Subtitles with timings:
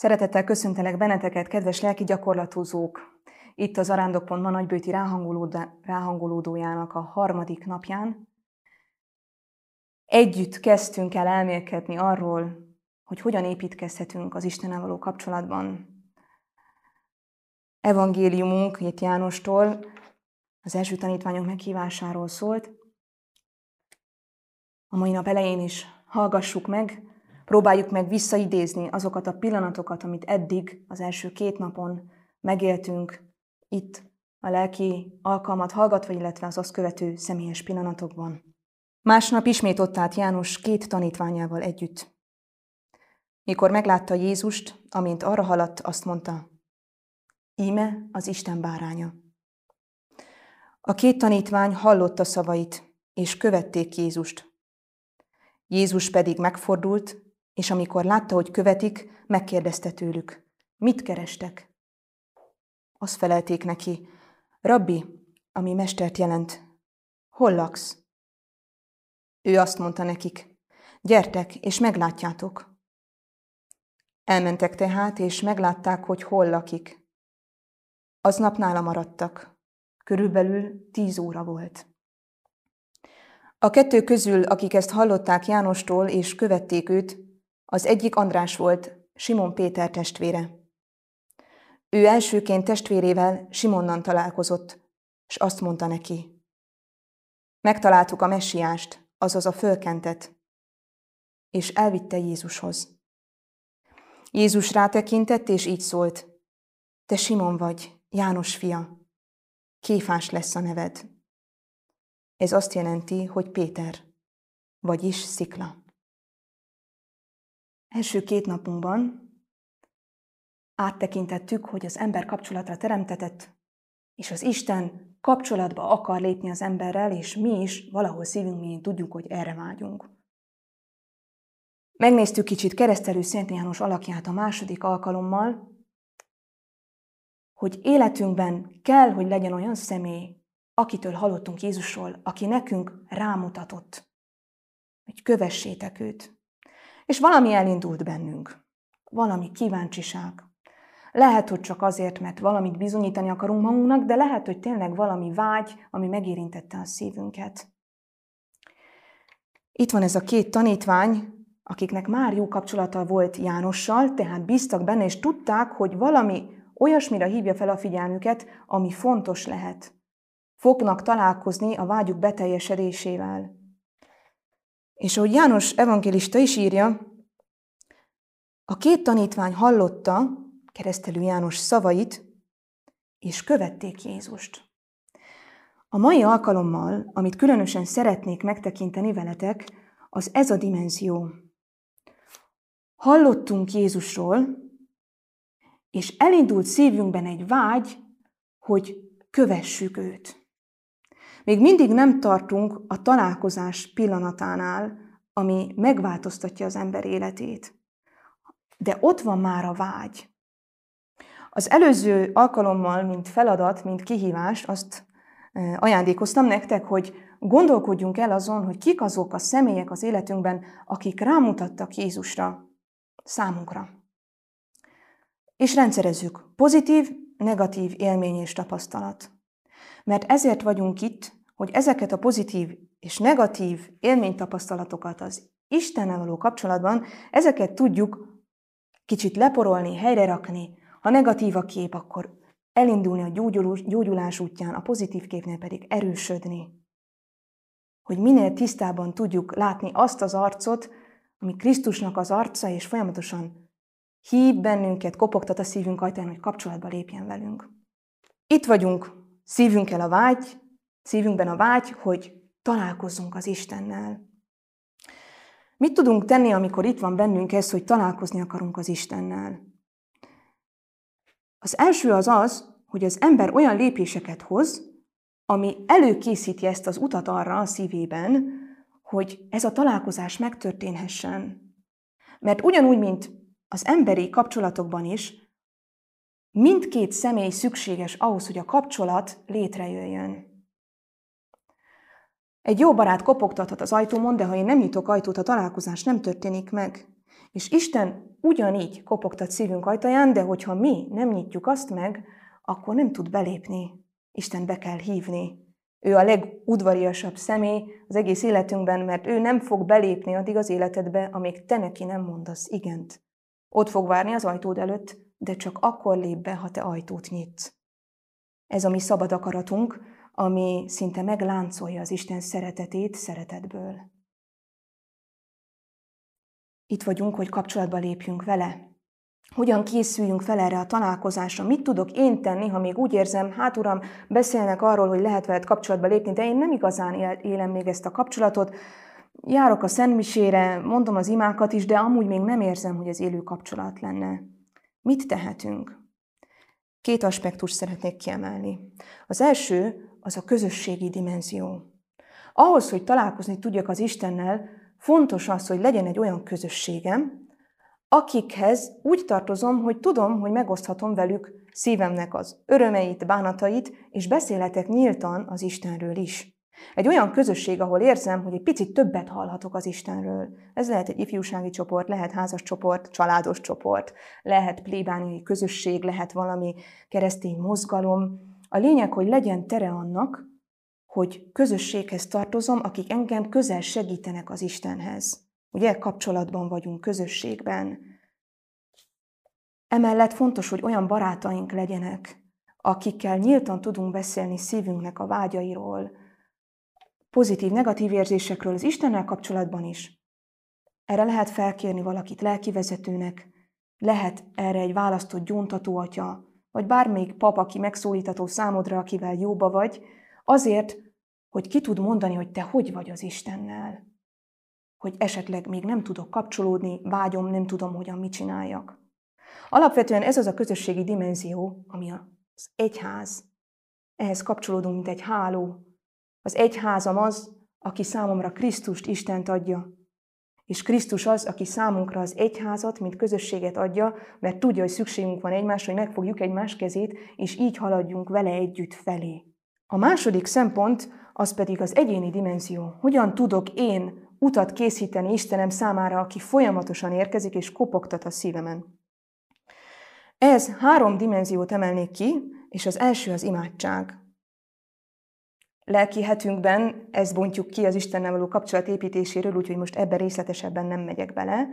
[0.00, 3.22] Szeretettel köszöntelek benneteket, kedves lelki gyakorlatozók!
[3.54, 4.90] Itt az Arándok.ma nagybőti
[5.82, 8.28] ráhangolódójának a harmadik napján.
[10.04, 12.56] Együtt kezdtünk el elmélkedni arról,
[13.04, 15.88] hogy hogyan építkezhetünk az Istennel való kapcsolatban.
[17.80, 19.84] Evangéliumunk itt Jánostól
[20.60, 22.70] az első tanítványok meghívásáról szólt.
[24.88, 27.02] A mai nap elején is hallgassuk meg,
[27.50, 32.10] Próbáljuk meg visszaidézni azokat a pillanatokat, amit eddig az első két napon
[32.40, 33.22] megéltünk
[33.68, 34.02] itt
[34.40, 38.56] a lelki alkalmat hallgatva, illetve az azt követő személyes pillanatokban.
[39.02, 42.14] Másnap ismét ott állt János két tanítványával együtt.
[43.44, 46.50] Mikor meglátta Jézust, amint arra haladt, azt mondta,
[47.54, 49.14] íme az Isten báránya.
[50.80, 54.52] A két tanítvány hallotta szavait, és követték Jézust.
[55.66, 57.28] Jézus pedig megfordult,
[57.60, 61.74] és amikor látta, hogy követik, megkérdezte tőlük, mit kerestek?
[62.98, 64.08] Azt felelték neki,
[64.60, 65.04] Rabbi,
[65.52, 66.62] ami mestert jelent,
[67.28, 67.96] hol laksz?
[69.42, 70.58] Ő azt mondta nekik,
[71.00, 72.74] gyertek, és meglátjátok.
[74.24, 77.08] Elmentek tehát, és meglátták, hogy hol lakik.
[78.20, 79.58] Aznap nála maradtak.
[80.04, 81.86] Körülbelül tíz óra volt.
[83.58, 87.29] A kettő közül, akik ezt hallották Jánostól és követték őt,
[87.72, 90.58] az egyik András volt, Simon Péter testvére.
[91.88, 94.78] Ő elsőként testvérével Simonnan találkozott,
[95.26, 96.42] és azt mondta neki.
[97.60, 100.36] Megtaláltuk a messiást, azaz a fölkentet,
[101.50, 102.98] és elvitte Jézushoz.
[104.30, 106.26] Jézus rátekintett, és így szólt.
[107.06, 108.98] Te Simon vagy, János fia.
[109.80, 111.10] Kéfás lesz a neved.
[112.36, 113.94] Ez azt jelenti, hogy Péter,
[114.78, 115.79] vagyis szikla.
[117.94, 119.28] Első két napunkban
[120.74, 123.50] áttekintettük, hogy az ember kapcsolatra teremtetett,
[124.14, 129.12] és az Isten kapcsolatba akar lépni az emberrel, és mi is valahol szívünk mélyén tudjuk,
[129.12, 130.10] hogy erre vágyunk.
[131.92, 135.78] Megnéztük kicsit keresztelő Szent János alakját a második alkalommal,
[137.52, 140.36] hogy életünkben kell, hogy legyen olyan személy,
[140.74, 144.10] akitől hallottunk Jézusról, aki nekünk rámutatott,
[145.04, 146.39] hogy kövessétek őt.
[147.10, 148.64] És valami elindult bennünk.
[149.10, 150.32] Valami kíváncsiság.
[151.12, 155.74] Lehet, hogy csak azért, mert valamit bizonyítani akarunk magunknak, de lehet, hogy tényleg valami vágy,
[155.90, 157.68] ami megérintette a szívünket.
[159.72, 161.24] Itt van ez a két tanítvány,
[161.62, 167.54] akiknek már jó kapcsolata volt Jánossal, tehát bíztak benne, és tudták, hogy valami olyasmire hívja
[167.54, 169.92] fel a figyelmüket, ami fontos lehet.
[170.56, 173.59] Fognak találkozni a vágyuk beteljesedésével.
[175.00, 177.00] És ahogy János evangélista is írja,
[178.64, 180.28] a két tanítvány hallotta
[180.72, 182.24] keresztelő János szavait,
[183.18, 184.62] és követték Jézust.
[185.88, 189.64] A mai alkalommal, amit különösen szeretnék megtekinteni veletek,
[190.10, 191.30] az ez a dimenzió.
[192.94, 194.46] Hallottunk Jézusról,
[195.90, 197.98] és elindult szívünkben egy vágy,
[198.58, 198.96] hogy
[199.30, 200.39] kövessük őt.
[201.50, 204.98] Még mindig nem tartunk a találkozás pillanatánál,
[205.32, 207.74] ami megváltoztatja az ember életét.
[208.78, 210.28] De ott van már a vágy.
[211.50, 215.06] Az előző alkalommal, mint feladat, mint kihívás, azt
[215.76, 221.94] ajándékoztam nektek, hogy gondolkodjunk el azon, hogy kik azok a személyek az életünkben, akik rámutattak
[221.94, 222.68] Jézusra
[223.24, 223.88] számunkra.
[225.56, 229.30] És rendszerezzük pozitív, negatív élmény és tapasztalat.
[230.04, 237.04] Mert ezért vagyunk itt, hogy ezeket a pozitív és negatív élménytapasztalatokat az Istennel való kapcsolatban,
[237.30, 238.40] ezeket tudjuk
[239.04, 240.74] kicsit leporolni, helyre rakni.
[241.00, 242.38] Ha negatív a kép, akkor
[242.72, 243.28] elindulni a
[243.86, 246.68] gyógyulás útján, a pozitív képnél pedig erősödni.
[248.02, 250.90] Hogy minél tisztában tudjuk látni azt az arcot,
[251.38, 253.70] ami Krisztusnak az arca, és folyamatosan
[254.28, 257.68] hív bennünket, kopogtat a szívünk ajtaján, hogy kapcsolatba lépjen velünk.
[258.46, 259.12] Itt vagyunk,
[259.44, 260.58] szívünkkel a vágy,
[261.02, 262.32] szívünkben a vágy, hogy
[262.62, 264.28] találkozzunk az Istennel.
[265.76, 269.60] Mit tudunk tenni, amikor itt van bennünk ez, hogy találkozni akarunk az Istennel?
[271.58, 274.90] Az első az az, hogy az ember olyan lépéseket hoz,
[275.44, 278.58] ami előkészíti ezt az utat arra a szívében,
[279.02, 281.60] hogy ez a találkozás megtörténhessen.
[282.40, 283.30] Mert ugyanúgy, mint
[283.68, 285.34] az emberi kapcsolatokban is,
[286.50, 290.49] mindkét személy szükséges ahhoz, hogy a kapcsolat létrejöjjön.
[292.62, 296.20] Egy jó barát kopogtathat az ajtómon, de ha én nem nyitok ajtót, a találkozás nem
[296.20, 297.08] történik meg.
[297.52, 302.24] És Isten ugyanígy kopogtat szívünk ajtaján, de hogyha mi nem nyitjuk azt meg,
[302.62, 304.04] akkor nem tud belépni.
[304.32, 305.68] Isten be kell hívni.
[306.00, 311.28] Ő a legudvariasabb személy az egész életünkben, mert ő nem fog belépni addig az életedbe,
[311.32, 313.22] amíg te neki nem mondasz igent.
[313.68, 317.72] Ott fog várni az ajtód előtt, de csak akkor lép be, ha te ajtót nyitsz.
[318.66, 320.00] Ez a mi szabad akaratunk,
[320.40, 323.94] ami szinte megláncolja az Isten szeretetét szeretetből.
[326.86, 328.88] Itt vagyunk, hogy kapcsolatba lépjünk vele.
[329.54, 331.64] Hogyan készüljünk fel erre a találkozásra?
[331.64, 335.64] Mit tudok én tenni, ha még úgy érzem, hát uram, beszélnek arról, hogy lehet veled
[335.64, 338.74] kapcsolatba lépni, de én nem igazán élem még ezt a kapcsolatot.
[339.46, 343.38] Járok a szentmisére, mondom az imákat is, de amúgy még nem érzem, hogy ez élő
[343.38, 344.42] kapcsolat lenne.
[345.00, 345.98] Mit tehetünk?
[347.00, 348.80] Két aspektust szeretnék kiemelni.
[349.26, 351.82] Az első az a közösségi dimenzió.
[352.52, 354.68] Ahhoz, hogy találkozni tudjak az Istennel,
[354.98, 357.48] fontos az, hogy legyen egy olyan közösségem,
[358.08, 365.46] akikhez úgy tartozom, hogy tudom, hogy megoszthatom velük szívemnek az örömeit, bánatait, és beszélhetek nyíltan
[365.48, 366.58] az Istenről is.
[366.94, 370.48] Egy olyan közösség, ahol érzem, hogy egy picit többet hallhatok az Istenről.
[370.74, 374.12] Ez lehet egy ifjúsági csoport, lehet házas csoport, családos csoport,
[374.42, 376.74] lehet plébániai közösség, lehet valami
[377.08, 378.49] keresztény mozgalom.
[378.72, 380.44] A lényeg, hogy legyen tere annak,
[381.06, 385.48] hogy közösséghez tartozom, akik engem közel segítenek az Istenhez.
[385.70, 387.98] Ugye kapcsolatban vagyunk, közösségben.
[389.88, 392.42] Emellett fontos, hogy olyan barátaink legyenek,
[392.76, 396.10] akikkel nyíltan tudunk beszélni szívünknek a vágyairól,
[397.30, 400.22] pozitív, negatív érzésekről az Istennel kapcsolatban is.
[401.04, 403.48] Erre lehet felkérni valakit lelkivezetőnek,
[403.98, 410.04] lehet erre egy választott gyóntató atya, vagy bármelyik pap, aki megszólítható számodra, akivel jóba vagy,
[410.44, 410.96] azért,
[411.48, 414.08] hogy ki tud mondani, hogy te hogy vagy az Istennel.
[414.98, 418.98] Hogy esetleg még nem tudok kapcsolódni, vágyom, nem tudom, hogyan mit csináljak.
[419.68, 423.44] Alapvetően ez az a közösségi dimenzió, ami az egyház.
[424.16, 425.90] Ehhez kapcsolódunk, mint egy háló,
[426.42, 429.99] az egyházam az, aki számomra Krisztust Istent adja.
[430.70, 435.52] És Krisztus az, aki számunkra az egyházat, mint közösséget adja, mert tudja, hogy szükségünk van
[435.52, 439.44] egymásra, hogy megfogjuk egymás kezét, és így haladjunk vele együtt felé.
[439.86, 442.96] A második szempont az pedig az egyéni dimenzió.
[443.00, 448.98] Hogyan tudok én utat készíteni Istenem számára, aki folyamatosan érkezik és kopogtat a szívemen.
[450.38, 454.18] Ez három dimenziót emelnék ki, és az első az imádság
[455.90, 461.00] lelki hetünkben ezt bontjuk ki az Istennel való kapcsolat építéséről, úgyhogy most ebben részletesebben nem
[461.00, 461.68] megyek bele.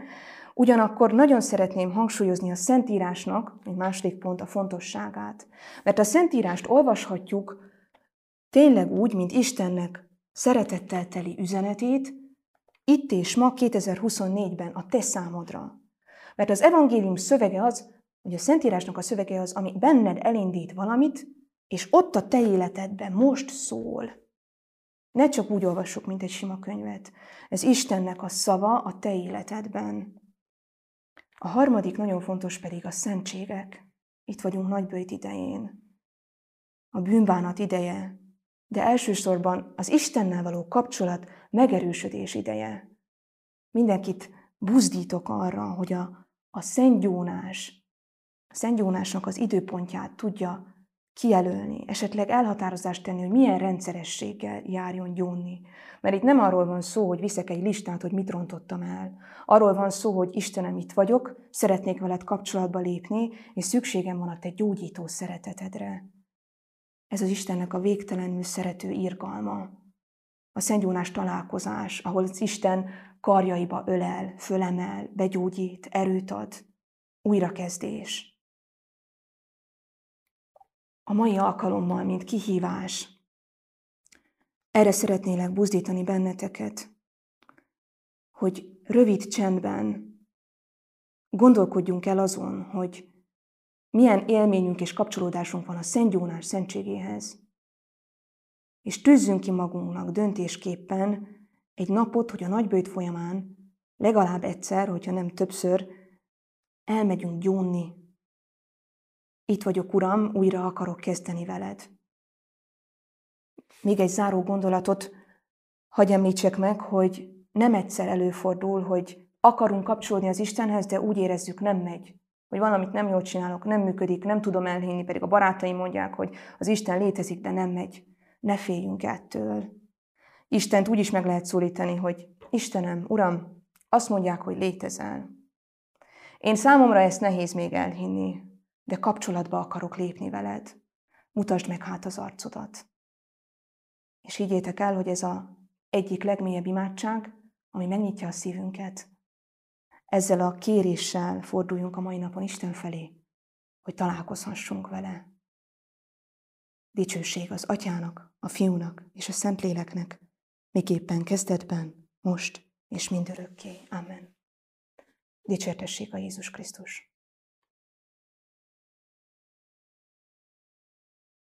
[0.54, 5.48] Ugyanakkor nagyon szeretném hangsúlyozni a Szentírásnak, egy második pont, a fontosságát.
[5.84, 7.58] Mert a Szentírást olvashatjuk
[8.50, 12.14] tényleg úgy, mint Istennek szeretettel teli üzenetét,
[12.84, 15.82] itt és ma 2024-ben a te számodra.
[16.36, 17.90] Mert az evangélium szövege az,
[18.22, 21.28] hogy a Szentírásnak a szövege az, ami benned elindít valamit,
[21.68, 24.26] és ott a te életedben most szól.
[25.12, 27.12] Ne csak úgy olvassuk, mint egy sima könyvet.
[27.50, 30.22] Ez Istennek a szava a te életedben.
[31.38, 33.86] A harmadik nagyon fontos pedig a szentségek.
[34.24, 35.86] Itt vagyunk nagybőjt idején.
[36.90, 38.20] A bűnbánat ideje,
[38.68, 42.98] de elsősorban az Istennel való kapcsolat megerősödés ideje.
[43.72, 47.86] Mindenkit buzdítok arra, hogy a, a szentgyónás,
[48.48, 50.77] a szentgyónásnak az időpontját tudja
[51.18, 55.62] kijelölni, esetleg elhatározást tenni, hogy milyen rendszerességgel járjon gyónni.
[56.02, 59.18] Mert itt nem arról van szó, hogy viszek egy listát, hogy mit rontottam el.
[59.46, 64.40] Arról van szó, hogy Istenem, itt vagyok, szeretnék veled kapcsolatba lépni, és szükségem van a
[64.40, 66.04] te gyógyító szeretetedre.
[67.08, 69.70] Ez az Istennek a végtelenül szerető irgalma.
[70.52, 72.86] A szentgyónás találkozás, ahol az Isten
[73.20, 76.54] karjaiba ölel, fölemel, begyógyít, erőt ad,
[77.22, 78.37] újrakezdés
[81.10, 83.10] a mai alkalommal, mint kihívás.
[84.72, 86.90] Erre szeretnélek buzdítani benneteket,
[88.32, 90.16] hogy rövid csendben
[91.30, 93.12] gondolkodjunk el azon, hogy
[93.90, 97.40] milyen élményünk és kapcsolódásunk van a Szent Jónás szentségéhez.
[98.82, 101.28] És tűzzünk ki magunknak döntésképpen
[101.74, 103.58] egy napot, hogy a nagybőjt folyamán
[103.98, 105.88] legalább egyszer, hogyha nem többször,
[106.84, 107.97] elmegyünk gyónni
[109.50, 111.90] itt vagyok, Uram, újra akarok kezdeni veled.
[113.82, 115.12] Még egy záró gondolatot
[115.88, 121.60] hagy említsek meg, hogy nem egyszer előfordul, hogy akarunk kapcsolódni az Istenhez, de úgy érezzük,
[121.60, 122.16] nem megy.
[122.50, 126.36] Hogy valamit nem jól csinálok, nem működik, nem tudom elhinni, pedig a barátaim mondják, hogy
[126.58, 128.04] az Isten létezik, de nem megy.
[128.40, 129.66] Ne féljünk ettől.
[130.48, 135.30] Istent úgy is meg lehet szólítani, hogy Istenem, Uram, azt mondják, hogy létezel.
[136.38, 138.42] Én számomra ezt nehéz még elhinni,
[138.88, 140.82] de kapcsolatba akarok lépni veled.
[141.32, 142.90] Mutasd meg hát az arcodat.
[144.22, 145.58] És higgyétek el, hogy ez a
[145.90, 147.34] egyik legmélyebb imádság,
[147.70, 149.10] ami megnyitja a szívünket.
[150.06, 153.22] Ezzel a kéréssel forduljunk a mai napon Isten felé,
[153.82, 155.32] hogy találkozhassunk vele.
[156.92, 160.22] Dicsőség az Atyának, a Fiúnak és a Szentléleknek,
[160.72, 163.84] miképpen kezdetben, most és mindörökké.
[163.90, 164.38] Amen.
[165.42, 167.17] Dicsértessék a Jézus Krisztus.